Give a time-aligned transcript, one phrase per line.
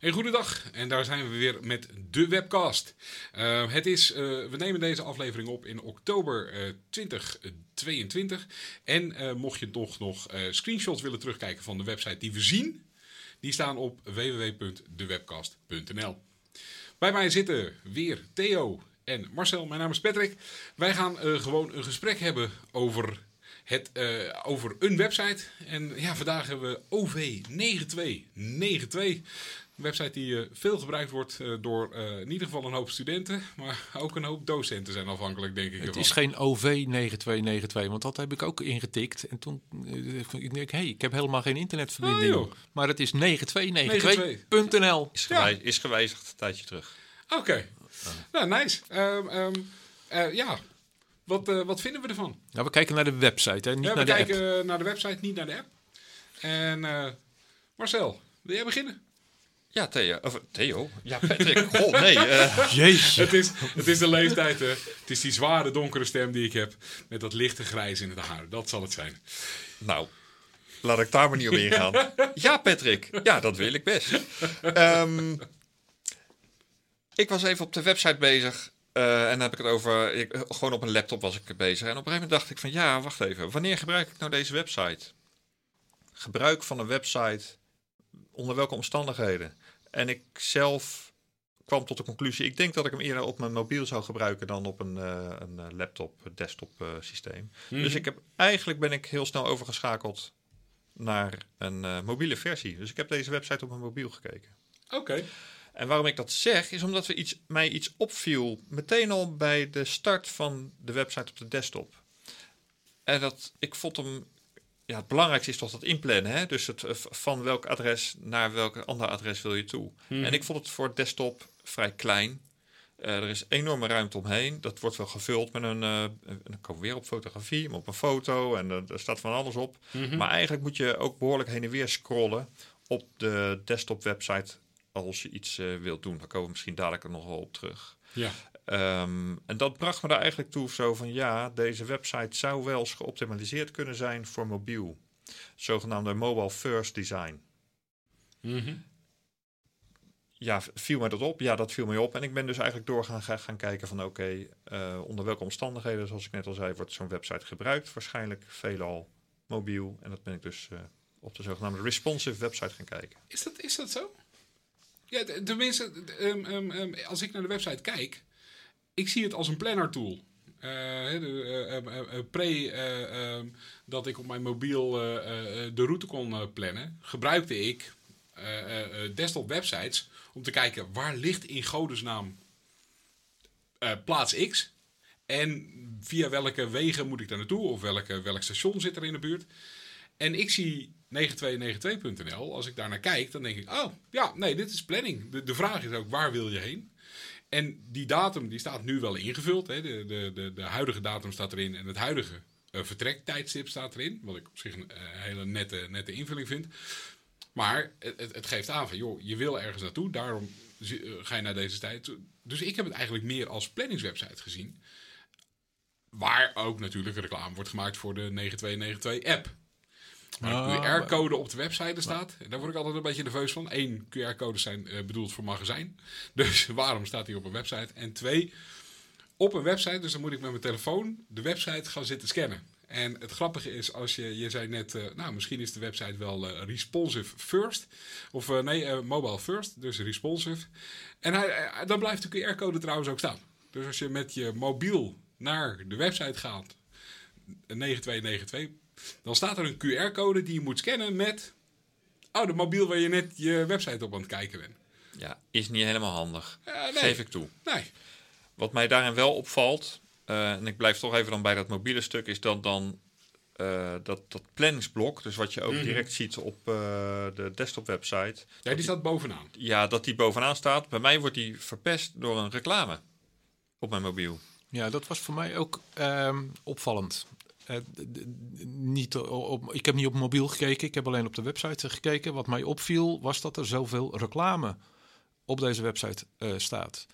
[0.00, 2.94] Een goedendag en daar zijn we weer met de webcast.
[3.38, 8.46] Uh, het is, uh, we nemen deze aflevering op in oktober uh, 2022.
[8.84, 12.84] En mocht je toch nog screenshots willen terugkijken van de website die we zien,
[13.40, 16.16] die staan op www.dewebcast.nl.
[16.98, 19.66] Bij mij zitten weer Theo en Marcel.
[19.66, 20.36] Mijn naam is Patrick.
[20.76, 23.26] Wij gaan gewoon een gesprek hebben over
[23.64, 23.90] het,
[24.42, 25.42] over een website.
[25.66, 29.26] En ja, vandaag hebben we OV9292.
[29.80, 33.42] Een website die uh, veel gebruikt wordt uh, door in ieder geval een hoop studenten,
[33.56, 35.78] maar ook een hoop docenten zijn afhankelijk, denk ik.
[35.78, 36.02] Het ervan.
[36.02, 39.28] is geen OV9292, want dat heb ik ook ingetikt.
[39.28, 39.62] En toen
[40.38, 42.34] ik denk ik, hey, ik heb helemaal geen internetverbinding.
[42.34, 45.08] Oh, maar het is 9292.nl.
[45.12, 45.62] Is, gewijs ja.
[45.62, 46.96] is gewijzigd een tijdje terug.
[47.28, 47.68] Oké, okay.
[48.32, 48.80] nou nice.
[48.92, 49.70] Um, um,
[50.32, 50.58] ja,
[51.24, 52.38] wat, uh, wat vinden we ervan?
[52.50, 53.74] Nou, we kijken naar de website, hè?
[53.74, 54.64] niet ja, naar we de kijken app.
[54.64, 55.66] naar de website, niet naar de app.
[56.40, 57.06] En uh,
[57.74, 59.02] Marcel, wil jij beginnen?
[59.72, 60.18] Ja, Theo.
[60.22, 60.90] Of, Theo?
[61.02, 61.58] Ja, Patrick.
[61.76, 62.16] God, nee.
[62.16, 62.72] Uh.
[62.72, 63.22] Jeetje.
[63.22, 64.66] het, is, het is de leeftijd, hè.
[64.66, 66.74] Het is die zware, donkere stem die ik heb.
[67.08, 68.48] Met dat lichte grijs in het haar.
[68.48, 69.18] Dat zal het zijn.
[69.78, 70.06] Nou,
[70.80, 72.12] laat ik daar maar niet op ingaan.
[72.34, 73.20] ja, Patrick.
[73.22, 74.20] Ja, dat wil ik best.
[74.76, 75.38] Um,
[77.14, 78.72] ik was even op de website bezig.
[78.92, 81.88] Uh, en dan heb ik het over, ik, gewoon op een laptop was ik bezig.
[81.88, 83.50] En op een gegeven moment dacht ik van, ja, wacht even.
[83.50, 85.06] Wanneer gebruik ik nou deze website?
[86.12, 87.44] Gebruik van een website,
[88.40, 89.56] onder welke omstandigheden?
[89.90, 91.12] En ik zelf
[91.64, 94.46] kwam tot de conclusie, ik denk dat ik hem eerder op mijn mobiel zou gebruiken
[94.46, 97.40] dan op een, uh, een laptop, desktop uh, systeem.
[97.42, 97.82] Mm -hmm.
[97.82, 100.32] Dus ik heb, eigenlijk ben ik heel snel overgeschakeld
[100.92, 102.76] naar een mobiele versie.
[102.76, 104.50] Dus ik heb deze website op mijn mobiel gekeken.
[104.84, 104.96] Oké.
[104.96, 105.24] Okay.
[105.72, 109.70] En waarom ik dat zeg, is omdat we iets, mij iets opviel meteen al bij
[109.70, 112.02] de start van de website op de desktop.
[113.04, 114.26] En dat ik vond hem.
[114.90, 116.32] Ja, het belangrijkste is toch dat inplannen.
[116.32, 116.46] Hè?
[116.46, 119.90] Dus het, van welk adres naar welk ander adres wil je toe.
[120.06, 120.24] Hmm.
[120.24, 122.40] En ik vond het voor desktop vrij klein.
[122.98, 124.60] Uh, er is enorme ruimte omheen.
[124.60, 125.82] Dat wordt wel gevuld met een.
[125.82, 128.54] Uh, dan komen we weer op fotografie, maar op een foto.
[128.54, 129.76] En uh, er staat van alles op.
[129.90, 130.16] Mhm.
[130.16, 132.48] Maar eigenlijk moet je ook behoorlijk heen en weer scrollen
[132.86, 134.52] op de desktop website
[134.92, 136.18] als je iets uh, wilt doen.
[136.18, 137.96] Daar komen we misschien dadelijk nog wel op terug.
[138.12, 138.30] Ja.
[138.72, 142.78] Um, en dat bracht me er eigenlijk toe zo van ja, deze website zou wel
[142.78, 144.98] eens geoptimaliseerd kunnen zijn voor mobiel.
[145.54, 147.40] Zogenaamde mobile first design.
[148.40, 148.84] Mm -hmm.
[150.32, 151.40] Ja, viel mij dat op?
[151.40, 152.14] Ja, dat viel mij op.
[152.14, 155.42] En ik ben dus eigenlijk door gaan, gaan kijken van oké, okay, uh, onder welke
[155.42, 157.92] omstandigheden, zoals ik net al zei, wordt zo'n website gebruikt.
[157.92, 159.08] Waarschijnlijk veelal
[159.46, 159.98] mobiel.
[160.02, 160.78] En dat ben ik dus uh,
[161.18, 163.18] op de zogenaamde responsive website gaan kijken.
[163.26, 164.14] Is dat, is dat zo?
[165.04, 168.22] Ja, tenminste, um, um, um, als ik naar de website kijk,
[169.00, 170.18] ik zie het als een planner tool.
[170.60, 173.50] De, uh, uh, pre
[173.84, 177.92] dat ik op mijn mobiel de route kon plannen, gebruikte ik
[179.14, 182.38] desktop websites om te kijken waar ligt in godesnaam
[184.04, 184.72] plaats X
[185.26, 189.12] en via welke wegen moet ik daar naartoe of welke, welk station zit er in
[189.12, 189.44] de buurt.
[190.16, 194.54] En ik zie 9292.nl, als ik daar naar kijk, dan denk ik, oh ja, nee,
[194.54, 195.30] dit is planning.
[195.30, 196.90] De, de vraag is ook, waar wil je heen?
[197.50, 199.66] En die datum die staat nu wel ingevuld.
[199.66, 199.82] Hè?
[199.82, 202.40] De, de, de, de huidige datum staat erin en het huidige
[202.70, 204.20] uh, vertrektijdstip staat erin.
[204.22, 206.66] Wat ik op zich een uh, hele nette, nette invulling vind.
[207.52, 211.42] Maar het, het, geeft aan van, joh, je wil ergens naartoe, daarom uh, ga je
[211.42, 212.10] naar deze tijd.
[212.42, 214.82] Dus ik heb het eigenlijk meer als planningswebsite gezien.
[216.08, 219.54] Waar ook natuurlijk reclame wordt gemaakt voor de 9292-app.
[220.40, 222.36] Waar een QR-code op de website staat.
[222.48, 223.66] Daar word ik altijd een beetje nerveus van.
[223.70, 225.98] Eén, QR-codes zijn uh, bedoeld voor magazijn.
[226.34, 227.88] Dus waarom staat die op een website?
[227.94, 228.52] En twee,
[229.36, 232.62] op een website, dus dan moet ik met mijn telefoon de website gaan zitten scannen.
[232.86, 236.16] En het grappige is, als je, je zei net, uh, nou misschien is de website
[236.16, 237.86] wel uh, responsive first.
[238.30, 240.66] Of uh, nee, mobile first, dus responsive.
[241.20, 243.38] En hij, dan blijft de QR-code trouwens ook staan.
[243.70, 246.74] Dus als je met je mobiel naar de website gaat,
[247.66, 248.68] 9292,
[249.22, 249.76] dan staat er een
[250.10, 251.52] QR-code die je moet scannen met
[252.32, 254.74] oh, de mobiel waar je net je website op aan het kijken bent.
[255.18, 256.58] Ja, is niet helemaal handig.
[256.68, 256.92] Uh, nee.
[256.92, 257.48] Geef ik toe.
[257.64, 257.90] Nee.
[258.54, 262.00] Wat mij daarin wel opvalt, uh, en ik blijf toch even dan bij dat mobiele
[262.00, 262.98] stuk, is dat dan
[263.52, 265.82] eh, dat, dat planningsblok, dus wat je ook Mhm.
[265.84, 266.74] direct ziet op eh,
[267.34, 269.48] de desktop website, Ja, die staat bovenaan.
[269.52, 270.88] ja, dat die bovenaan staat.
[270.88, 273.00] Bij mij wordt die verpest door een reclame
[273.78, 274.38] op mijn mobiel.
[274.68, 277.26] Ja, dat was voor mij ook ehm, opvallend.
[277.78, 278.26] D-
[278.66, 282.34] niet op, ik heb niet op mobiel gekeken, ik heb alleen op de website gekeken.
[282.34, 284.76] Wat mij opviel was dat er zoveel reclame
[285.44, 287.06] op deze website eh, staat.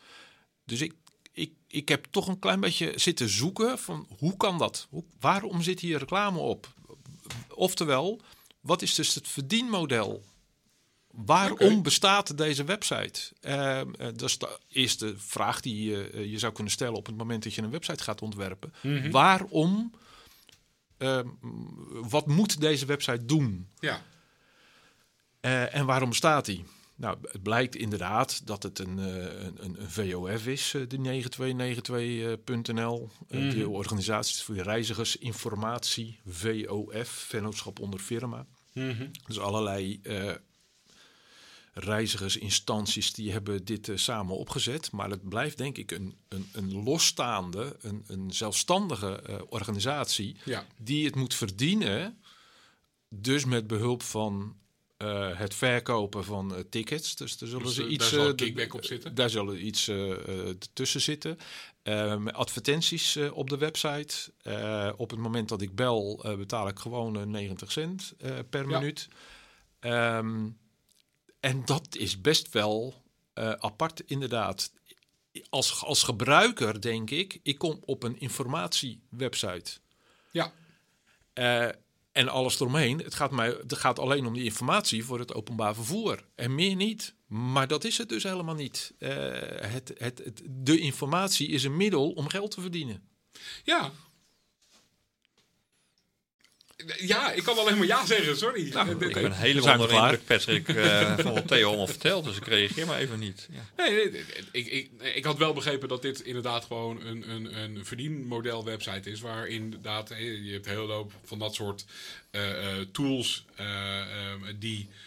[0.64, 0.94] Dus ik,
[1.32, 4.86] ik, ik heb toch een klein beetje zitten zoeken van hoe kan dat?
[4.90, 6.74] Hoe, waarom zit hier reclame op?
[7.54, 8.20] Oftewel,
[8.60, 10.24] wat is dus het verdienmodel?
[11.10, 13.20] Waarom bestaat deze website?
[13.40, 17.16] Ehm, eh, dat is de eerste vraag die je, je zou kunnen stellen op het
[17.16, 18.72] moment dat je een website gaat ontwerpen.
[18.82, 19.10] Mhm.
[19.10, 19.92] Waarom?
[20.98, 21.28] Ehm,
[22.08, 23.68] wat moet deze website doen?
[23.78, 24.02] Ja.
[25.40, 26.64] Eh, en waarom bestaat die?
[26.96, 33.10] Nou, het blijkt inderdaad dat het een, eh, een, een, VOF is, eh, de 9292.nl.
[33.28, 33.58] Eh, Mhm.
[33.58, 38.46] De organisatie voor reizigersinformatie, VOF, vennootschap onder firma.
[38.72, 39.06] Mhm.
[39.26, 40.00] Dus allerlei
[41.78, 44.92] reizigersinstanties die hebben dit eh, samen opgezet.
[44.92, 50.66] Maar het blijft denk ik een, een, een losstaande, een, een zelfstandige eh, organisatie Ja.
[50.78, 52.18] die het moet verdienen.
[53.08, 54.56] Dus met behulp van
[54.96, 57.16] eh, het verkopen van tickets.
[57.16, 58.10] Dus daar zullen Dus, ze iets.
[58.10, 59.14] daar zal kickback op zitten?
[59.14, 59.90] Daar zullen iets
[60.72, 61.38] tussen zitten.
[61.82, 64.14] Eh, met advertenties op de website.
[64.96, 68.14] Op het moment dat ik bel, betaal ik gewoon eh, 90 cent
[68.50, 68.78] per Ja.
[68.78, 69.08] minuut.
[69.80, 70.48] Ehm,
[71.46, 73.02] en dat is best wel
[73.32, 74.72] eh, apart, inderdaad.
[75.48, 79.72] Als, als gebruiker denk ik, ik kom op een informatiewebsite.
[80.30, 80.52] Ja.
[81.32, 81.68] Eh,
[82.12, 82.98] en alles eromheen.
[82.98, 86.24] Het gaat, mij, het gaat alleen om die informatie voor het openbaar vervoer.
[86.34, 87.14] En meer niet.
[87.26, 88.94] Maar dat is het dus helemaal niet.
[88.98, 89.10] Eh,
[89.60, 93.08] het, het, het, de informatie is een middel om geld te verdienen.
[93.64, 93.92] Ja.
[96.98, 98.68] Ja, ik kan alleen maar ja zeggen, sorry.
[98.72, 99.08] Nou, Eh.
[99.08, 102.24] Ik ben helemaal onder indruk, Patrick, eh, van wat Theo allemaal vertelt.
[102.24, 103.48] Dus ik reageer maar even niet.
[103.52, 103.84] Ja.
[103.84, 107.58] Nee, nee, nee, ik, ik, ik had wel begrepen dat dit inderdaad gewoon een, een,
[107.58, 109.20] een verdienmodel website is.
[109.20, 111.84] Waar inderdaad, hè, je hebt een hele hoop van dat soort
[112.30, 112.50] eh,
[112.80, 114.06] eh, tools eh, eh,
[114.58, 115.05] die eh, eh,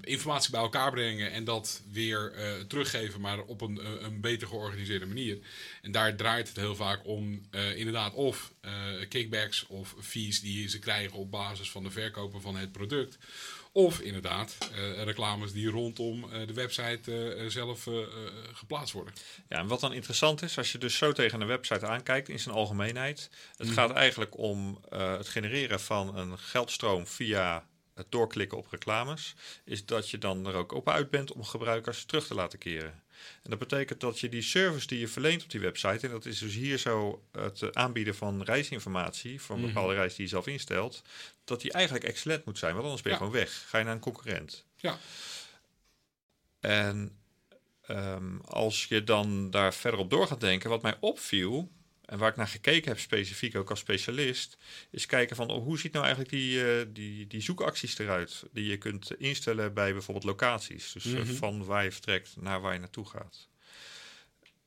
[0.00, 4.48] informatie bij elkaar brengen en dat weer eh, teruggeven, maar op een, eh, een beter
[4.48, 5.38] georganiseerde manier.
[5.82, 8.72] En daar draait het heel vaak om eh, inderdaad of eh,
[9.08, 13.18] kickbacks of fees die ze krijgen op basis van de verkopen van het product.
[13.72, 18.08] Of inderdaad eh, reclames die rondom eh, de website eh, eh, zelf eh, eh,
[18.52, 19.14] geplaatst worden.
[19.48, 22.38] Ja, en wat dan interessant is, als je dus zo tegen een website aankijkt in
[22.40, 23.30] zijn algemeenheid.
[23.56, 23.76] Het Mhm.
[23.76, 27.66] gaat eigenlijk om eh, het genereren van een geldstroom via
[28.08, 29.34] doorklikken op reclames.
[29.64, 33.02] Is dat je dan er ook op uit bent om gebruikers terug te laten keren.
[33.42, 36.24] En dat betekent dat je die service die je verleent op die website, en dat
[36.26, 39.72] is dus hier zo het eh, aanbieden van reisinformatie voor een Mhm.
[39.72, 41.02] bepaalde reis die je zelf instelt,
[41.44, 43.24] dat die eigenlijk excellent moet zijn, want anders ben je Ja.
[43.24, 43.64] gewoon weg.
[43.68, 44.64] Ga je naar een concurrent.
[44.76, 44.98] Ja.
[46.60, 47.18] En
[47.82, 51.70] ehm, als je dan daar verder op door gaat denken, wat mij opviel,
[52.08, 54.56] en waar ik naar gekeken heb specifiek ook als specialist,
[54.90, 58.66] is kijken van oh, hoe ziet nou eigenlijk die, eh, die, die zoekacties eruit, die
[58.66, 60.92] je kunt instellen bij bijvoorbeeld locaties.
[60.92, 61.34] Dus eh, Mhm.
[61.34, 63.48] van waar je vertrekt naar waar je naartoe gaat.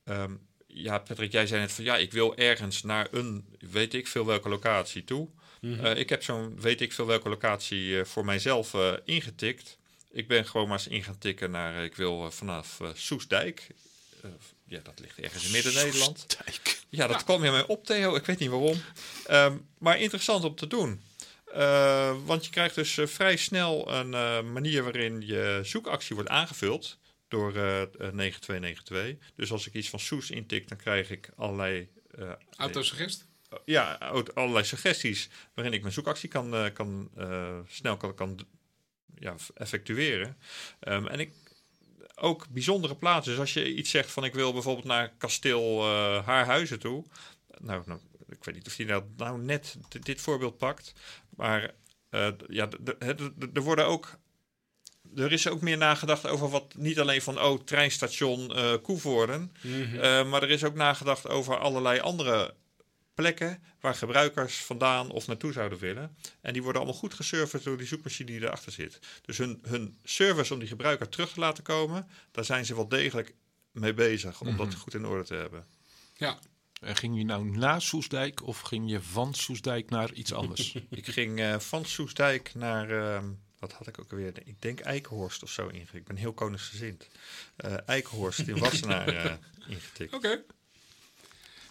[0.04, 0.34] Ehm,
[0.66, 4.26] ja, Patrick, jij zei net van ja, ik wil ergens naar een, weet ik veel
[4.26, 5.28] welke locatie toe.
[5.60, 8.74] Eh, ik heb zo'n, weet ik veel welke locatie voor mijzelf
[9.04, 9.78] ingetikt.
[10.10, 13.66] Ik ben gewoon maar eens in gaan tikken naar, ik wil vanaf Soesdijk.
[14.72, 16.26] Ja, dat ligt ergens in Midden-Nederland.
[16.88, 17.22] Ja, dat Ja.
[17.22, 18.14] kwam mij op, Theo.
[18.14, 18.80] Ik weet niet waarom.
[19.26, 21.00] Ehm, maar interessant om te doen.
[21.54, 26.30] Eh, want je krijgt dus eh, vrij snel een eh, manier waarin je zoekactie wordt
[26.30, 26.98] aangevuld
[27.28, 29.16] door eh, eh, 9292.
[29.36, 31.88] Dus als ik iets van Soes intik, dan krijg ik allerlei...
[32.18, 33.26] eh, Autosuggest?
[33.64, 33.92] ja,
[34.34, 38.46] allerlei suggesties waarin ik mijn zoekactie kan, eh, kan, eh, snel kan, kan
[39.18, 40.36] ja, effectueren.
[40.80, 41.32] Ehm, en ik
[42.22, 43.32] ook bijzondere plaatsen.
[43.32, 47.04] Dus als je iets zegt van ik wil bijvoorbeeld naar kasteel eh, Haarhuizen toe.
[47.58, 50.92] Nou, nou, ik weet niet of je dat nou net dit, dit voorbeeld pakt.
[51.36, 51.74] Maar
[52.10, 52.68] eh, ja,
[53.52, 54.20] er worden ook.
[55.16, 59.52] Er is ook meer nagedacht over wat niet alleen van oh, treinstation eh Koevoorden.
[59.62, 62.54] Eh, maar er is ook nagedacht over allerlei andere
[63.14, 66.16] plekken waar gebruikers vandaan of naartoe zouden willen.
[66.40, 68.98] En die worden allemaal goed geserverd door die zoekmachine die erachter zit.
[69.22, 72.88] Dus hun, hun service om die gebruiker terug te laten komen, daar zijn ze wel
[72.88, 73.34] degelijk
[73.70, 74.76] mee bezig om dat Mhm.
[74.76, 75.66] goed in orde te hebben.
[76.14, 76.38] Ja.
[76.80, 80.76] En ging je nou naar Soestdijk of ging je van Soestdijk naar iets anders?
[80.90, 84.32] Ik ging eh, van Soestdijk naar, ehm, wat had ik ook alweer?
[84.44, 85.94] Ik denk Eikenhorst of zo ingetikt.
[85.94, 87.08] Ik ben heel koningsgezind.
[87.56, 89.32] Eh Eikenhorst in Wassenaar eh,
[89.68, 90.14] ingetikt.
[90.14, 90.42] Oké.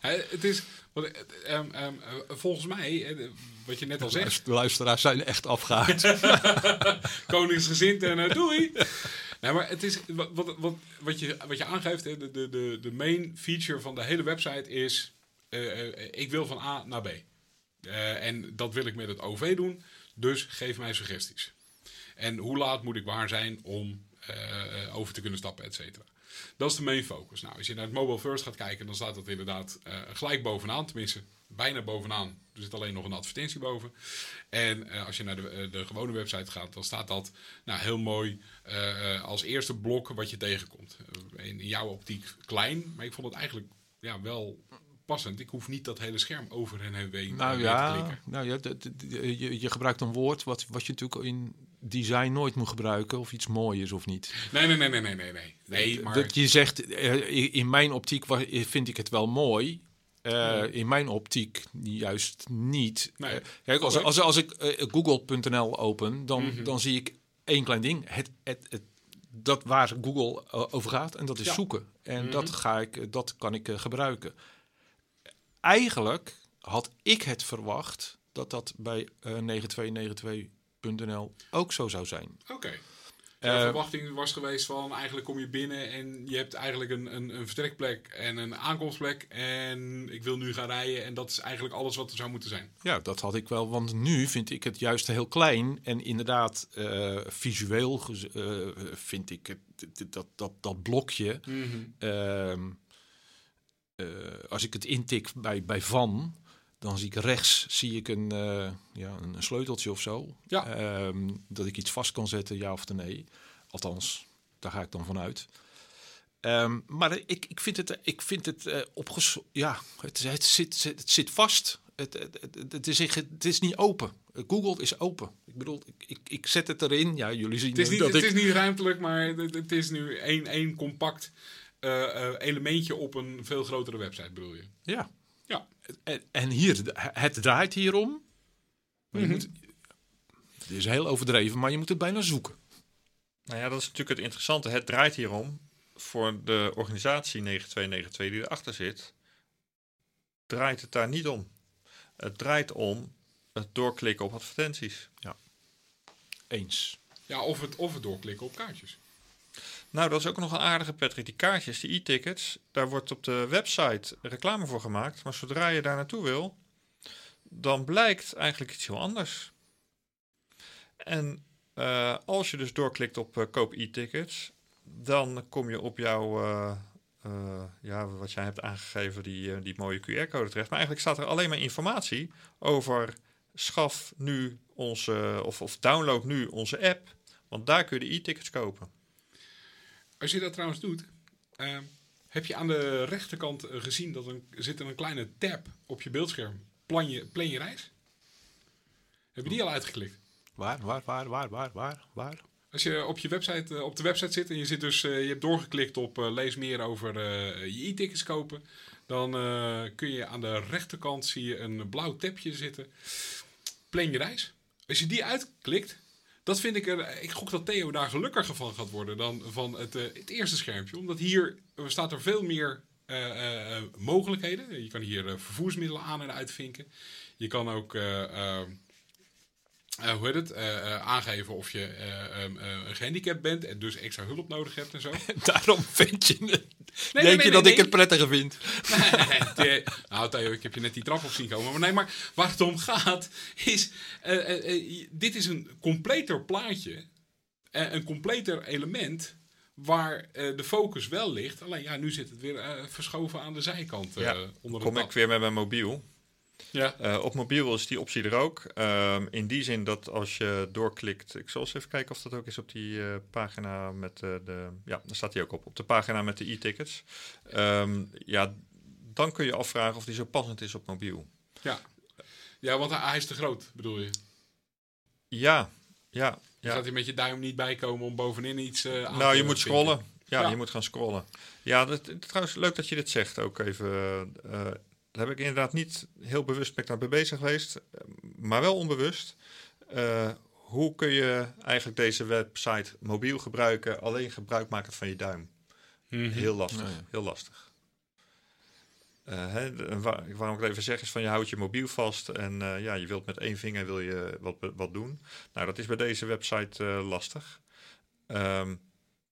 [0.09, 0.61] Het is,
[0.93, 3.27] wat, eh, ehm, ehm, eh, volgens mij, eh,
[3.65, 6.15] wat je net al zegt, De luisteraars zijn echt afgehaakt.
[7.35, 8.71] koningsgezind en eh, doei.
[9.41, 12.91] Nee, maar het is, wat, wat, wat, je, wat je aangeeft, de, de, de, de
[12.91, 15.13] main feature van de hele website is,
[15.49, 17.07] eh, eh, ik wil van A naar B.
[17.07, 19.83] Eh, en dat wil ik met het OV doen,
[20.15, 21.53] dus geef mij suggesties.
[22.15, 25.73] En hoe laat moet ik waar zijn om eh, eh, over te kunnen stappen, et
[25.73, 26.03] cetera.
[26.57, 27.41] Dat is de main focus.
[27.41, 30.43] Nou, als je naar het mobile first gaat kijken, dan staat dat inderdaad eh, gelijk
[30.43, 30.85] bovenaan.
[30.85, 32.39] Tenminste, bijna bovenaan.
[32.53, 33.93] Er zit alleen nog een advertentie boven.
[34.49, 37.31] En als je naar de, de gewone website gaat, dan staat dat
[37.65, 38.41] nou, heel mooi
[39.23, 40.97] als eerste blok wat je tegenkomt.
[41.35, 43.67] In, in jouw optiek klein, maar ik vond het eigenlijk
[43.99, 44.63] ja, wel
[45.05, 45.39] passend.
[45.39, 48.19] Ik hoef niet dat hele scherm over en heen nou te klikken.
[48.25, 48.57] nou ja
[49.37, 53.31] je, je gebruikt een woord wat, wat je natuurlijk in design nooit moet gebruiken of
[53.31, 54.33] iets mooi is of niet.
[54.51, 55.55] Nee, nee, nee, nee, nee, nee.
[55.65, 56.13] nee, eh, maar...
[56.13, 58.25] Dat je zegt, eh, in mijn optiek
[58.67, 59.81] vind ik het wel mooi.
[60.21, 63.11] Eh, in mijn optiek juist niet.
[63.17, 63.39] Nee.
[63.63, 66.63] Kijk, als, als, als ik google.nl open, dan, mhm.
[66.63, 68.03] dan zie ik één klein ding.
[68.07, 68.81] Het, het, het,
[69.29, 71.85] dat waar Google over gaat, en dat is zoeken.
[72.03, 72.53] En dat, mhm.
[72.53, 74.33] ga ik, dat kan ik gebruiken.
[75.59, 82.37] Eigenlijk had ik het verwacht dat dat bij 9292 Nl ook zo zou zijn.
[82.41, 82.53] Oké.
[82.53, 82.79] Okay.
[83.41, 87.15] De eh, verwachting was geweest van eigenlijk kom je binnen en je hebt eigenlijk een,
[87.15, 89.25] een, een, vertrekplek en een aankomstplek.
[89.29, 92.49] En ik wil nu gaan rijden en dat is eigenlijk alles wat er zou moeten
[92.49, 92.71] zijn.
[92.81, 93.69] Ja, dat had ik wel.
[93.69, 95.79] Want nu vind ik het juist heel klein.
[95.83, 101.39] En inderdaad, eh, visueel uh, vind ik het, dat, dat, dat blokje.
[101.45, 101.85] Mhm.
[101.97, 102.69] Ehm,
[104.49, 106.35] als ik het intik bij, bij Van,
[106.81, 110.35] dan zie ik rechts zie ik een, eh, ja, een sleuteltje of zo.
[110.47, 110.67] Ja.
[110.67, 113.25] Ehm, dat ik iets vast kan zetten, ja of nee.
[113.69, 114.25] Althans,
[114.59, 115.47] daar ga ik dan vanuit.
[116.39, 119.37] Ehm, maar ik, ik vind het, ik vind het eh opges...
[119.51, 121.79] Ja, het, het, zit, het zit vast.
[121.95, 124.11] Het, het, het, is, het is niet open.
[124.47, 125.29] Google is open.
[125.45, 127.15] Ik bedoel, ik, ik, ik zet het erin.
[127.15, 128.29] Ja, jullie zien Het is, niet, dat het ik...
[128.33, 131.31] is niet ruimtelijk, maar het, het is nu één, één compact
[131.79, 134.63] eh, elementje op een veel grotere website, bedoel je?
[134.83, 135.09] Ja.
[135.51, 135.67] Ja.
[136.03, 138.23] En, en hier, het draait hierom.
[139.09, 139.35] Maar je Mhm.
[139.35, 139.49] moet,
[140.59, 142.55] het is heel overdreven, maar je moet het bijna zoeken.
[143.43, 144.69] Nou ja, dat is natuurlijk het interessante.
[144.69, 145.59] Het draait hierom
[145.95, 149.13] voor de organisatie 9292 die erachter zit.
[150.45, 151.47] Draait het daar niet om.
[152.15, 153.13] Het draait om
[153.53, 155.09] het doorklikken op advertenties.
[156.47, 156.99] Eens.
[157.25, 158.97] Ja, of het, of het doorklikken op kaartjes.
[159.91, 161.25] Nou, dat is ook nog een aardige, Patrick.
[161.25, 165.23] Die kaartjes, die e-tickets, daar wordt op de website reclame voor gemaakt.
[165.23, 166.57] Maar zodra je daar naartoe wil,
[167.43, 169.51] dan blijkt eigenlijk iets heel anders.
[170.97, 174.51] En eh, als je dus doorklikt op eh, koop e-tickets,
[174.83, 180.49] dan kom je op jouw, eh, ja, wat jij hebt aangegeven, die, die mooie QR-code
[180.49, 180.69] terecht.
[180.69, 183.13] Maar eigenlijk staat er alleen maar informatie over
[183.53, 187.15] schaf nu onze, of, of download nu onze app.
[187.47, 189.00] Want daar kun je de e-tickets kopen.
[190.21, 191.03] Als je dat trouwens doet,
[191.55, 191.77] eh,
[192.27, 196.01] heb je aan de rechterkant eh, gezien dat er zit er een kleine tab op
[196.01, 196.65] je beeldscherm.
[196.85, 197.91] Plan je, plan je reis?
[199.33, 200.17] Heb je die al uitgeklikt?
[200.55, 202.41] Waar, waar, waar, waar, waar, waar, waar?
[202.71, 205.07] Als je op, je website, eh, op de website zit en je, zit dus, je
[205.09, 207.13] hebt doorgeklikt op lees meer over
[207.67, 208.63] je e-tickets kopen,
[209.05, 209.31] dan
[209.95, 212.91] kun je aan de rechterkant zie je een blauw tabje zitten.
[213.89, 214.53] Plan je reis.
[214.87, 215.97] Als je die uitklikt,
[216.43, 217.21] dat vind ik er.
[217.21, 220.55] Ik gok dat Theo daar gelukkiger van gaat worden dan van het, eh, het eerste
[220.55, 220.97] schermpje.
[220.97, 221.57] Omdat hier
[221.87, 224.83] staat er veel meer eh, eh, mogelijkheden.
[224.83, 226.91] Je kan hier vervoersmiddelen aan en uitvinken.
[227.37, 227.97] Je kan ook.
[229.99, 230.51] Eh, hoe heet het?
[230.51, 234.47] eh, eh, aangeven of je eh, ehm, eh, een gehandicapt bent en dus extra hulp
[234.47, 235.11] nodig hebt en zo.
[235.43, 236.65] Daarom vind je het.
[237.13, 237.71] nee, Denk nee, je dat nee.
[237.71, 238.57] ik het prettiger vind?
[239.55, 241.71] Nee, nou, Theo, ik heb je net die trap op zien komen.
[241.71, 243.29] Maar nee, maar waar het om gaat
[243.63, 243.91] is...
[245.11, 247.03] dit is een completer plaatje.
[247.71, 249.35] eh, een completer element
[249.73, 251.61] waar eh, de focus wel ligt.
[251.61, 254.17] Alleen ja, nu zit het weer verschoven aan de zijkant.
[254.17, 256.03] eh Ja, onder de Kom ik weer met mijn mobiel.
[256.71, 256.95] Ja.
[256.99, 258.63] Eh, op mobiel is die optie er ook.
[258.73, 262.33] Ehm, in die zin dat als je doorklikt, ik zal eens even kijken of dat
[262.33, 265.65] ook is op die eh, pagina met eh, de, ja, daar staat die ook op,
[265.65, 267.03] op de pagina met de e-tickets.
[267.49, 268.53] Ehm, ja,
[269.13, 271.25] dan kun je afvragen of die zo passend is op mobiel.
[271.61, 271.79] Ja.
[272.59, 274.09] ja, want hij, hij is te groot, bedoel je.
[275.27, 275.69] Ja,
[276.09, 276.73] ja, Je ja.
[276.73, 279.43] gaat hier met je duim niet bijkomen om bovenin iets eh aan Nou, te je
[279.43, 280.05] moet scrollen.
[280.25, 280.49] Ja, Ja.
[280.49, 281.25] je moet gaan scrollen.
[281.61, 284.33] Ja, dat, trouwens, leuk dat je dit zegt ook even.
[285.11, 288.01] Daar heb ik inderdaad niet heel bewust ben ik daar mee bezig geweest, eh,
[288.35, 289.35] maar wel onbewust.
[289.87, 295.49] Eh, hoe kun je eigenlijk deze website mobiel gebruiken, alleen gebruik maken van je duim?
[296.09, 296.29] Mhm.
[296.29, 297.69] Heel lastig, heel lastig.
[299.23, 299.99] Eh, hè, de-
[300.35, 302.93] waarom ik het even zeg is van je houdt je mobiel vast en eh, ja,
[302.93, 305.19] je wilt met één vinger wil je wat, wat doen.
[305.53, 307.61] Nou, dat is bij deze website eh, lastig.
[308.27, 308.75] Ehm,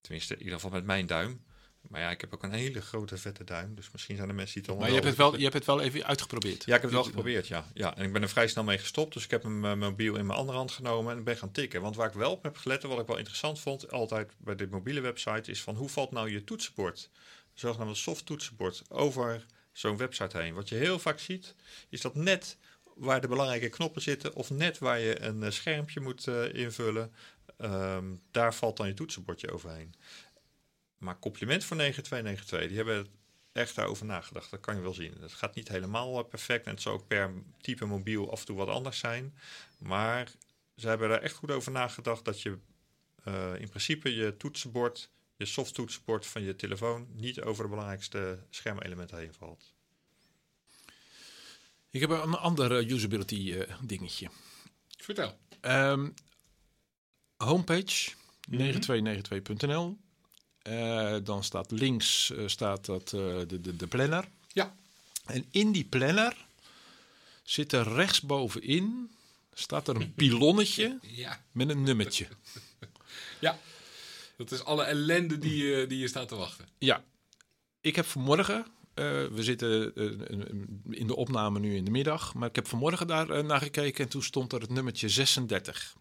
[0.01, 1.43] tenminste, in ieder geval met mijn duim.
[1.87, 4.61] Maar ja, ik heb ook een hele grote vette duim, dus misschien zijn er mensen
[4.61, 6.65] die het Maar allemaal je hebt, het wel, je hebt het wel even uitgeprobeerd.
[6.65, 7.65] Ja, ik heb het wel geprobeerd, ja.
[7.73, 7.95] ja.
[7.97, 10.25] En ik ben er vrij snel mee gestopt, dus ik heb mijn eh, mobiel in
[10.25, 11.81] mijn andere hand genomen en ben gaan tikken.
[11.81, 14.55] Want waar ik wel op heb gelet en wat ik wel interessant vond, altijd bij
[14.55, 17.09] dit mobiele website, is van hoe valt nou je toetsenbord,
[17.53, 20.53] zogenaamde soft toetsenbord, over zo'n website heen.
[20.53, 21.55] Wat je heel vaak ziet,
[21.89, 22.57] is dat net
[22.95, 27.13] waar de belangrijke knoppen zitten, of net waar je een eh, schermpje moet eh, invullen,
[27.57, 29.93] ehm, daar valt dan je toetsenbordje overheen.
[30.99, 33.07] Maar compliment voor 9292, die hebben
[33.51, 34.51] echt daarover nagedacht.
[34.51, 35.13] Dat kan je wel zien.
[35.19, 38.45] Het gaat niet helemaal eh, perfect en het zal ook per type mobiel af en
[38.45, 39.37] toe wat anders zijn.
[39.77, 40.31] Maar
[40.75, 42.57] ze hebben er echt goed over nagedacht dat je
[43.23, 48.39] eh, in principe je toetsenbord, je soft toetsenbord van je telefoon niet over de belangrijkste
[48.49, 49.73] schermelementen heen valt.
[51.89, 54.29] Ik heb een ander eh, usability eh, dingetje.
[54.97, 55.37] Vertel.
[55.61, 56.09] Ehm,
[57.37, 58.11] homepage
[58.49, 59.97] 9292.nl.
[60.61, 64.25] Eh, dan staat links eh, staat dat, eh, de, de, de planner.
[64.51, 64.75] Ja.
[65.25, 66.45] En in die planner
[67.43, 69.11] zit er rechtsbovenin
[69.53, 71.43] staat er een pilonnetje Ja.
[71.51, 72.27] met een nummertje.
[73.39, 73.59] Ja.
[74.37, 76.65] Dat is alle ellende die, je- die je staat te wachten.
[76.77, 77.03] Ja,
[77.81, 79.93] ik heb vanmorgen, we zitten
[80.89, 84.09] in de opname nu in de middag, maar ik heb vanmorgen daar naar gekeken en
[84.09, 85.95] toen stond er het nummertje 36.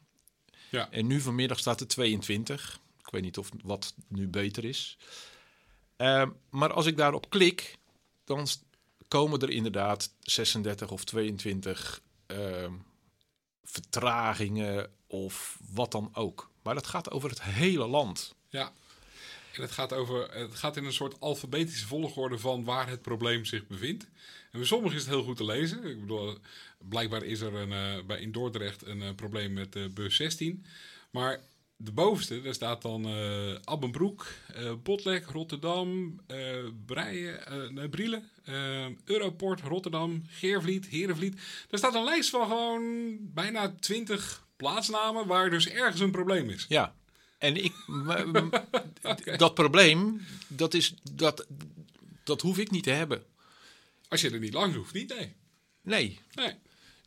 [0.71, 0.91] Ja.
[0.91, 2.81] En nu vanmiddag staat er 22.
[3.09, 4.99] Ik weet niet of wat nu beter is.
[5.97, 7.79] Eh, maar als ik daarop klik,
[8.25, 8.47] dan
[9.09, 12.73] komen er inderdaad 36 of 22 ehm,
[13.65, 16.51] vertragingen of wat dan ook.
[16.63, 18.35] Maar dat gaat over het hele land.
[18.49, 18.73] Ja.
[19.53, 23.45] En het gaat, over, het gaat in een soort alfabetische volgorde van waar het probleem
[23.45, 24.05] zich bevindt.
[24.51, 25.85] En bij sommigen is het heel goed te lezen.
[25.85, 26.39] Ik bedoel,
[26.79, 30.65] blijkbaar is er een, eh, bij, in Dordrecht een eh, probleem met de bus 16.
[31.11, 31.41] Maar
[31.81, 34.27] de bovenste, daar staat dan eh Abbenbroek,
[34.83, 38.31] Botlek, Rotterdam, eh Breien, Brielen,
[39.05, 41.35] Europort, Rotterdam, Geervliet, Herenvliet.
[41.69, 46.67] Daar staat een lijst van gewoon bijna 20 plaatsnamen waar dus ergens een probleem is.
[46.69, 46.95] Ja,
[47.39, 47.75] en ik,
[49.39, 51.47] dat probleem, dat, is, dat,
[52.25, 53.25] dat hoef ik niet te hebben.
[54.09, 55.35] Als je er niet langs hoeft, niet, nee.
[55.83, 56.55] Nee, Nee.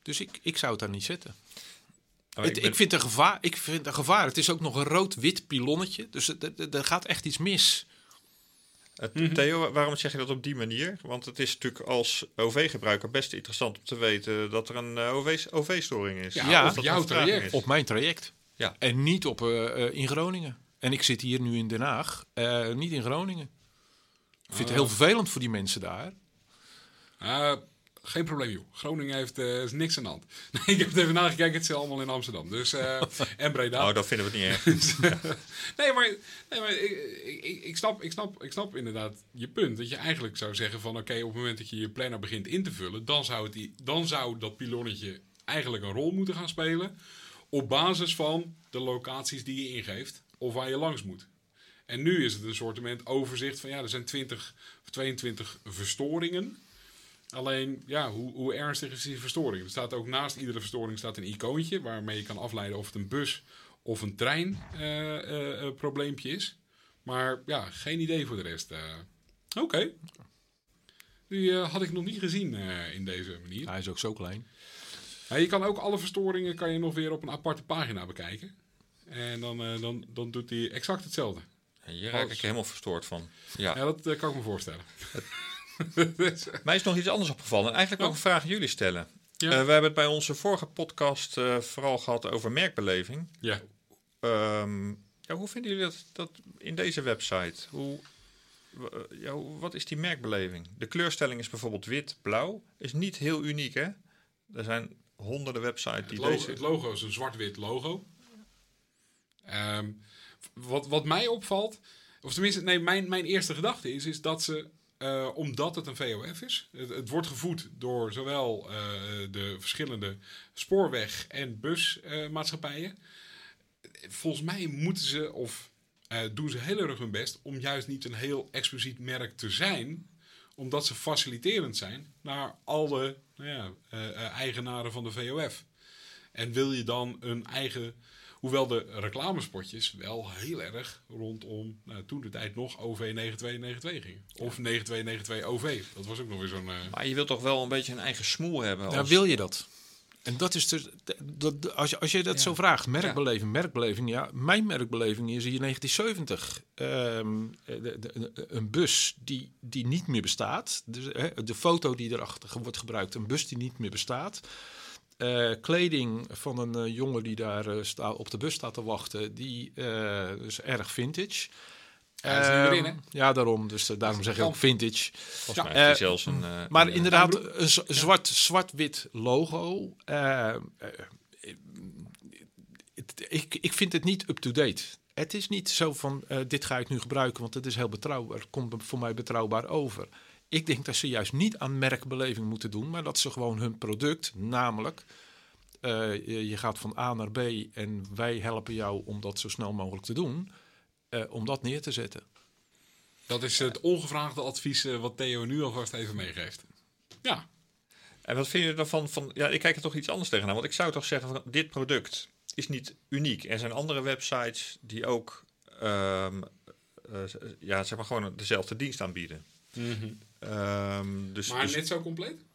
[0.02, 1.36] dus ik, ik zou het daar niet zetten.
[2.38, 4.26] Oh, Het, ik, vind een gevaar, ik vind een gevaar.
[4.26, 6.34] Het is ook nog een rood-wit pilonnetje, dus
[6.72, 7.86] er gaat echt iets mis.
[8.96, 11.00] Het- Theo, waarom zeg je dat op die manier?
[11.02, 15.14] Want het is natuurlijk als OV-gebruiker best interessant om te weten dat er een eh,
[15.16, 16.34] OV OV-storing is.
[16.34, 17.46] Ja, op dat jouw traject.
[17.46, 17.52] is.
[17.52, 18.34] Op mijn traject.
[18.56, 18.76] Ja.
[18.80, 20.58] En niet op, eh, eh, in Groningen.
[20.80, 23.50] En ik zit hier nu in Den Haag, eh, niet in Groningen.
[24.48, 26.14] Ik vind het heel vervelend voor die mensen daar.
[28.04, 28.66] Geen probleem, joh.
[28.72, 30.26] Groningen heeft eh, is niks aan de hand.
[30.52, 31.54] Nee, ik heb het even nagekeken.
[31.54, 32.50] Het zit allemaal in Amsterdam.
[32.50, 33.02] Dus, eh,
[33.38, 33.80] en Breda.
[33.80, 35.00] Nou, dat vinden we het niet erg.
[35.78, 36.16] nee, maar,
[36.50, 39.78] nee, maar ik, ik, ik, snap, ik, snap, ik snap inderdaad je punt.
[39.78, 40.98] Dat je eigenlijk zou zeggen van...
[40.98, 43.06] Oké, op het moment dat je je planner begint in te vullen...
[43.06, 46.98] Dan zou, het, dan zou dat pilonnetje eigenlijk een rol moeten gaan spelen...
[47.50, 50.24] Op basis van de locaties die je ingeeft.
[50.38, 51.28] Of waar je langs moet.
[51.86, 53.70] En nu is het een soort overzicht van...
[53.70, 56.58] Ja, er zijn 20 of 22 verstoringen...
[57.32, 59.64] Alleen, ja, hoe, hoe ernstig is die verstoring?
[59.64, 62.96] Er staat ook naast iedere verstoring staat een icoontje waarmee je kan afleiden of het
[62.96, 63.44] een bus
[63.82, 66.58] of een trein eh, eh, eh, probleempje is.
[67.04, 68.72] Maar ja, geen idee voor de rest.
[68.72, 68.94] eh.
[69.62, 69.92] Oké.
[71.28, 73.70] Die eh, had ik nog niet gezien eh, in deze manier.
[73.70, 74.48] Hij is ook zo klein.
[75.30, 78.56] Je kan ook alle verstoringen kan je nog weer op een aparte pagina bekijken.
[79.06, 81.42] En dan, eh, dan, dan doet hij exact hetzelfde.
[81.84, 83.30] En Hier raak ik helemaal verstoord van.
[83.58, 83.78] Ja.
[83.78, 84.82] Ja, dat kan ik me voorstellen.
[86.64, 87.70] Mij is nog iets anders opgevallen.
[87.70, 88.16] En eigenlijk ook Oh.
[88.16, 89.08] een vraag aan jullie stellen.
[89.38, 89.48] Ja.
[89.52, 93.28] Eh, we hebben het bij onze vorige podcast eh, vooral gehad over merkbeleving.
[93.40, 93.62] ja.
[94.20, 94.90] Ehm,
[95.22, 97.56] ja, hoe vinden jullie dat, dat in deze website?
[97.70, 98.00] Hoe,
[98.78, 100.68] eh, ja, wat is die merkbeleving?
[100.78, 102.64] De kleurstelling is bijvoorbeeld wit-blauw.
[102.78, 103.88] Is niet heel uniek, hè?
[104.54, 106.50] Er zijn honderden websites Het die logo, deze...
[106.50, 108.06] het logo is een zwart-wit logo.
[109.46, 109.92] Ehm,
[110.54, 111.80] wat, wat mij opvalt,
[112.22, 114.70] of tenminste, nee, mijn, mijn eerste gedachte is, is dat ze,
[115.02, 118.76] eh, omdat het een VOF is, het, wordt gevoed door zowel eh,
[119.32, 120.18] de verschillende
[120.54, 122.98] spoorweg- en busmaatschappijen.
[124.08, 125.72] Volgens mij moeten ze, of
[126.08, 129.50] eh, doen ze heel erg hun best, om juist niet een heel expliciet merk te
[129.50, 130.10] zijn,
[130.56, 133.50] omdat ze faciliterend zijn naar alle nou
[133.90, 135.66] ja, eigenaren van de VOF.
[136.32, 137.94] En wil je dan een eigen.
[138.42, 144.24] Hoewel de reclamespotjes wel heel erg rondom nou, toen de tijd nog OV 9292 gingen.
[144.50, 145.84] Of 9292 OV.
[145.96, 146.70] Dat was ook nog weer zo'n...
[146.70, 148.90] eh, Maar je wilt toch wel een beetje een eigen smoel hebben?
[148.92, 149.68] Ja, wil je dat?
[150.24, 150.88] En dat is dus,
[151.24, 152.42] dat, als, je, als je dat Ja.
[152.42, 154.10] zo vraagt, merkbeleving, merkbeleving.
[154.10, 156.62] Ja, mijn merkbeleving is hier 1970.
[156.76, 160.82] Ehm, de, de- de- een bus die, die niet meer bestaat.
[160.86, 164.40] Dus, hè, de foto die erachter wordt gebruikt, een bus die niet meer bestaat.
[165.22, 168.84] Eh, kleding van een eh, jongen die daar eh, sta, op de bus staat te
[168.84, 171.50] wachten, die eh is erg vintage.
[172.16, 172.92] Ja, is Ehm, erin, hè?
[173.10, 173.68] Ja, daarom.
[173.68, 175.12] Dus daarom zeg ik ook vintage.
[175.14, 175.64] Volgens Ja.
[175.64, 176.44] mij heeft hij zelfs een...
[176.44, 179.96] eh, Maar een, inderdaad, een zwart, zwart-wit logo.
[180.06, 180.60] eh, eh,
[183.30, 184.84] ik, ik vind het niet up-to-date.
[185.14, 187.90] Het is niet zo van, eh, dit ga ik nu gebruiken, want het is heel
[187.90, 188.38] betrouwbaar.
[188.38, 190.08] Het komt voor mij betrouwbaar over.
[190.52, 193.78] Ik denk dat ze juist niet aan merkbeleving moeten doen, maar dat ze gewoon hun
[193.78, 195.04] product, namelijk...
[195.82, 197.38] eh, je, gaat van A naar B
[197.74, 200.52] en wij helpen jou om dat zo snel mogelijk te doen,
[201.10, 202.24] eh, om dat neer te zetten.
[203.26, 206.64] Dat is het ongevraagde advies eh, wat Theo nu alvast even meegeeft.
[207.22, 207.48] Ja,
[208.22, 209.10] En wat vind je ervan?
[209.10, 210.54] Van, ja, ik kijk er toch iets anders tegenaan.
[210.54, 213.44] Want ik zou toch zeggen, van, dit product is niet uniek.
[213.44, 215.46] Er zijn andere websites die ook
[215.80, 216.42] ehm,
[217.12, 217.22] eh,
[217.60, 219.46] ja, zeg maar gewoon dezelfde dienst aanbieden.
[220.40, 222.46] Ehm, dus, maar dus- net zo compleet?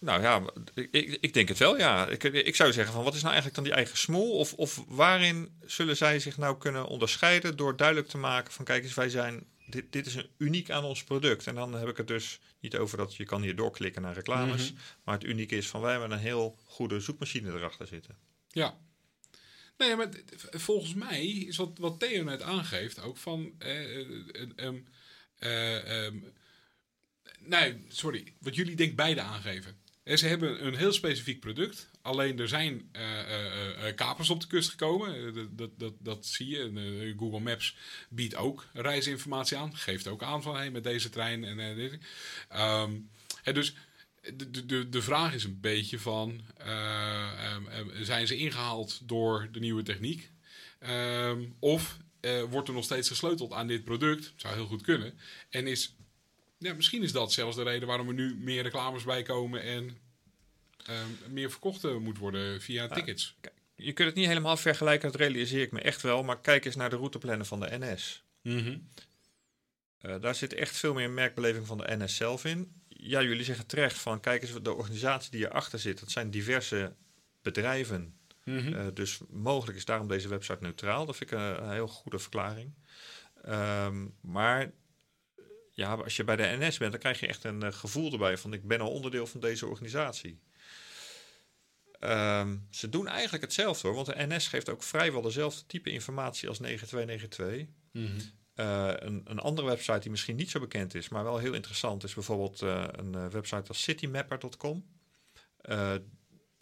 [0.00, 0.42] nou ja,
[0.74, 2.08] ik, ik, denk het wel, ja.
[2.08, 4.32] Ik, ik zou zeggen van, wat is nou eigenlijk dan die eigen smoel?
[4.32, 8.82] Of, of waarin zullen zij zich nou kunnen onderscheiden door duidelijk te maken van, kijk
[8.82, 11.46] eens, wij zijn, dit, dit is een uniek aan ons product.
[11.46, 14.72] En dan heb ik het dus niet over dat je kan hier doorklikken naar reclames.
[15.04, 18.16] Maar het unieke is van, wij hebben een heel goede zoekmachine erachter zitten.
[18.48, 18.78] Ja.
[19.80, 20.08] Nee, maar
[20.50, 23.52] volgens mij is wat, wat Theo net aangeeft ook van.
[23.58, 24.76] eh, eh, eh, ehm,
[25.38, 26.16] eh, ehm,
[27.38, 28.34] nee, sorry.
[28.38, 29.78] Wat jullie denk beide aangeven.
[30.04, 31.90] Ze hebben een heel specifiek product.
[32.02, 32.90] Alleen er zijn
[33.94, 35.34] kapers op de kust gekomen.
[35.56, 36.62] Dat, dat, dat, zie je.
[36.62, 37.76] En, Google Maps
[38.08, 39.76] biedt ook reisinformatie aan.
[39.76, 41.98] Geeft ook aan van hey, met deze trein en dit.
[42.48, 42.98] Ehm,
[43.42, 43.74] hè, dus
[44.20, 49.48] de, de- de, vraag is een beetje van, eh, ehm, ehm, zijn ze ingehaald door
[49.52, 50.30] de nieuwe techniek?
[50.78, 54.32] Ehm, of eh, wordt er nog steeds gesleuteld aan dit product?
[54.36, 55.18] Zou heel goed kunnen.
[55.50, 55.94] En is,
[56.58, 59.98] ja, misschien is dat zelfs de reden waarom er nu meer reclames bij komen en
[61.28, 63.36] meer verkocht eh, moet worden via tickets.
[63.74, 66.22] Je kunt het niet helemaal vergelijken, dat realiseer ik me echt wel.
[66.22, 68.22] Maar kijk eens naar de routeplannen van de NS.
[69.98, 72.72] Eh, daar zit echt veel meer merkbeleving van de NS zelf in.
[73.02, 76.94] Ja, jullie zeggen terecht van, kijk eens, de organisatie die erachter zit, dat zijn diverse
[77.42, 78.18] bedrijven.
[78.44, 78.74] Mhm.
[78.74, 81.06] Eh, dus mogelijk is daarom deze website neutraal.
[81.06, 82.74] Dat vind ik een, een heel goede verklaring.
[83.42, 84.72] Ehm, maar
[85.70, 88.38] ja, als je bij de NS bent, dan krijg je echt een eh, gevoel erbij
[88.38, 90.40] van ik ben al onderdeel van deze organisatie.
[91.98, 96.48] Ehm, ze doen eigenlijk hetzelfde hoor, want de NS geeft ook vrijwel dezelfde type informatie
[96.48, 97.74] als 9292.
[97.92, 98.20] Mhm.
[98.60, 102.04] Eh, een, een andere website die misschien niet zo bekend is, maar wel heel interessant,
[102.04, 104.84] is bijvoorbeeld eh, een eh, website als citymapper.com.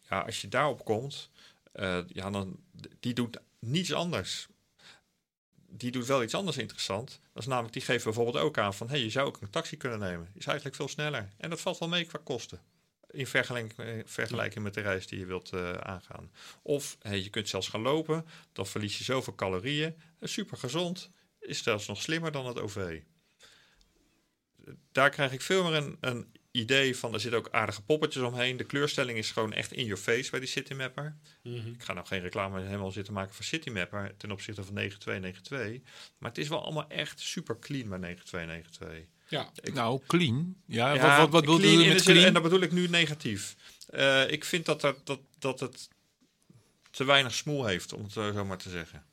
[0.09, 1.31] Ja, als je daarop komt,
[2.07, 2.61] ja, dan,
[3.01, 4.49] die doet niets anders.
[5.71, 7.21] Die doet wel iets anders interessant.
[7.33, 9.77] Dat is namelijk, die geeft bijvoorbeeld ook aan van, hey, je zou ook een taxi
[9.77, 10.29] kunnen nemen.
[10.35, 11.29] Is eigenlijk veel sneller.
[11.37, 12.61] En dat valt wel mee qua kosten.
[13.11, 16.31] In vergelijking, vergelijking met de reis die je wilt aangaan.
[16.63, 18.27] Of hey, je kunt zelfs gaan lopen.
[18.53, 19.97] Dan verlies je zoveel calorieën.
[20.21, 23.01] Super gezond is zelfs nog slimmer dan het OV.
[24.92, 27.14] Daar krijg ik veel meer een, een idee van.
[27.14, 28.57] Er zitten ook aardige poppetjes omheen.
[28.57, 31.16] De kleurstelling is gewoon echt in your face bij die Citymapper.
[31.42, 31.68] Mhm.
[31.68, 35.92] Ik ga nou geen reclame helemaal zitten maken voor Citymapper ten opzichte van 9292.
[36.18, 39.16] Maar het is wel allemaal echt super clean bij 9292.
[39.29, 40.57] Ja, Ik- nou, clean.
[40.66, 42.27] Ja, Ja, wat, wat, wat bedoel clean je met zin- clean?
[42.27, 43.57] En dat bedoel ik nu negatief.
[43.88, 45.88] Eh, ik vind dat, dat, dat, dat het
[46.90, 49.05] te weinig smoel heeft, om het zo maar te zeggen.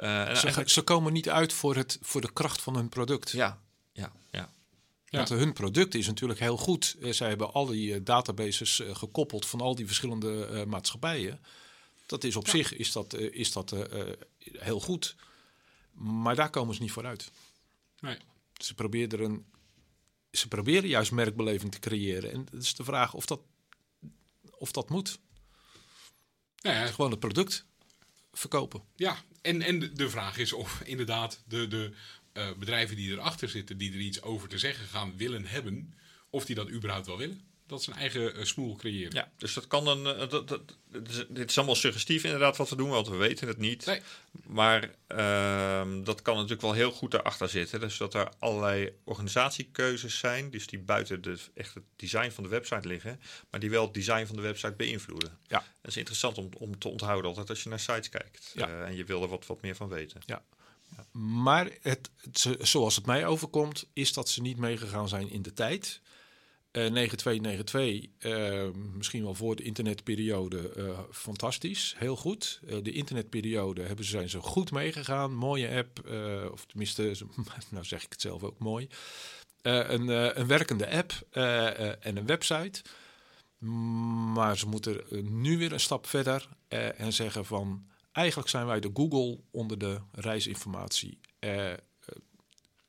[0.00, 3.30] Eh, Ze, eigenlijk- ze komen niet uit voor, het, voor de kracht van hun product.
[3.30, 3.60] ja,
[3.92, 4.50] ja, ja.
[5.04, 5.16] Ja.
[5.16, 6.96] Want hun product is natuurlijk heel goed.
[7.00, 11.40] Eh, Zij hebben al die eh, databases gekoppeld van al die verschillende eh, maatschappijen.
[12.06, 13.74] Dat is op zich is dat, is dat
[14.58, 15.16] heel goed.
[15.92, 17.30] Maar daar komen ze niet vooruit.
[18.00, 18.16] nee.
[18.54, 19.44] Ze proberen, er een,
[20.32, 22.32] ze proberen juist merkbeleving te creëren.
[22.32, 23.40] En het is de vraag of dat,
[24.50, 25.18] of dat moet.
[26.62, 27.64] Nou ja, Gewoon het product
[28.32, 28.82] verkopen.
[28.96, 31.92] Ja, en, en de- vraag is of inderdaad de, de
[32.32, 35.94] eh, bedrijven die erachter zitten, die er iets over te zeggen gaan willen hebben,
[36.30, 37.40] of die dat überhaupt wel willen.
[37.70, 39.12] Dat zijn eigen eh, smoel creëren.
[39.14, 40.06] Ja, dus dat kan een.
[40.06, 40.60] eh, dat, dat,
[41.28, 43.86] dit is- allemaal suggestief inderdaad wat we doen, want we weten het niet.
[43.86, 44.00] Nee.
[44.46, 47.80] Maar ehm, dat kan natuurlijk wel heel goed daarachter zitten.
[47.80, 52.50] Dus dat er allerlei organisatiekeuzes zijn, dus die buiten de, echt het design van de
[52.50, 55.38] website liggen, maar die wel het design van de website beïnvloeden.
[55.46, 55.58] Ja.
[55.58, 58.52] Dat is interessant om, om te onthouden altijd als je naar sites kijkt.
[58.54, 58.68] Ja.
[58.68, 60.20] Eh, en je wil er wat, wat meer van weten.
[61.12, 65.42] Maar het, het- zo- zoals het mij overkomt, is dat ze niet meegegaan zijn in
[65.42, 66.00] de tijd.
[66.70, 72.60] Eh 9292, eh, misschien wel voor de internetperiode, eh, fantastisch, heel goed.
[72.66, 75.34] Eh, de internetperiode hebben ze, zijn ze goed meegegaan.
[75.34, 77.14] Mooie app, eh, of tenminste,
[77.70, 78.88] nou zeg ik het zelf ook mooi.
[79.62, 82.82] Eh, een, eh, een werkende app eh, eh, en een website.
[84.34, 87.88] Maar ze moeten eh, nu weer een stap verder eh, en zeggen van...
[88.12, 91.20] Eigenlijk zijn wij de Google onder de reisinformatie.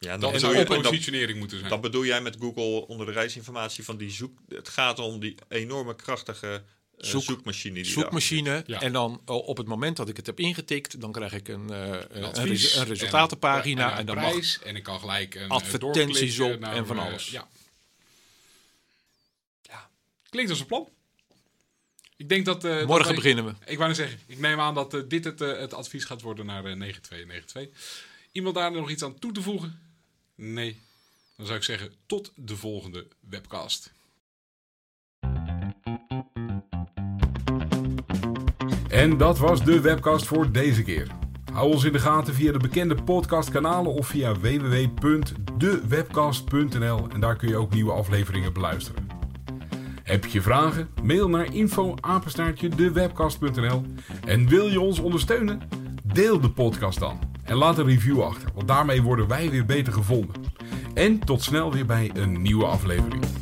[0.02, 1.70] Eh, Ja, en Dat dan, zou je, dan, positionering moeten zijn.
[1.70, 4.38] dan bedoel jij met Google onder de reisinformatie van die zoek.
[4.50, 6.64] Het gaat om die enorme krachtige
[6.98, 7.74] eh, Zoek- zoekmachine.
[7.74, 8.64] Die zoekmachine.
[8.68, 8.82] Ja.
[8.82, 11.70] En dan oh, op het moment dat ik het heb ingetikt, dan krijg ik een,
[11.70, 13.86] eh, een, advies een resultatenpagina.
[13.86, 14.60] En, En, een dan mag prijs.
[14.64, 17.30] En ik kan gelijk een advertenties eh, op en van eh, alles.
[17.30, 17.48] ja.
[19.62, 19.90] Ja.
[20.30, 20.90] Klinkt als een plan.
[22.18, 22.64] Ik denk dat...
[22.66, 23.54] eh, dat morgen wij- beginnen we.
[23.66, 26.22] Ik wou net zeggen, ik neem aan dat eh, dit het, eh, het advies gaat
[26.22, 28.10] worden naar eh 9292.
[28.32, 29.80] Iemand daar nog iets aan toe te voegen?
[30.44, 30.80] Nee.
[31.38, 33.94] Dan zou ik zeggen, tot de volgende webcast.
[38.90, 41.08] En dat was de webcast voor deze keer.
[41.54, 47.48] Hou ons in de gaten via de bekende podcastkanalen of via www.dewebcast.nl en daar kun
[47.48, 49.08] je ook nieuwe afleveringen beluisteren.
[50.04, 50.90] Heb je vragen?
[51.04, 51.96] Mail naar info
[52.76, 53.86] dewebcast.nl
[54.26, 55.62] en wil je ons ondersteunen?
[56.04, 59.94] Deel de podcast dan en laat een review achter, want daarmee worden wij weer beter
[59.94, 60.36] gevonden.
[60.94, 63.41] En tot snel weer bij een nieuwe aflevering.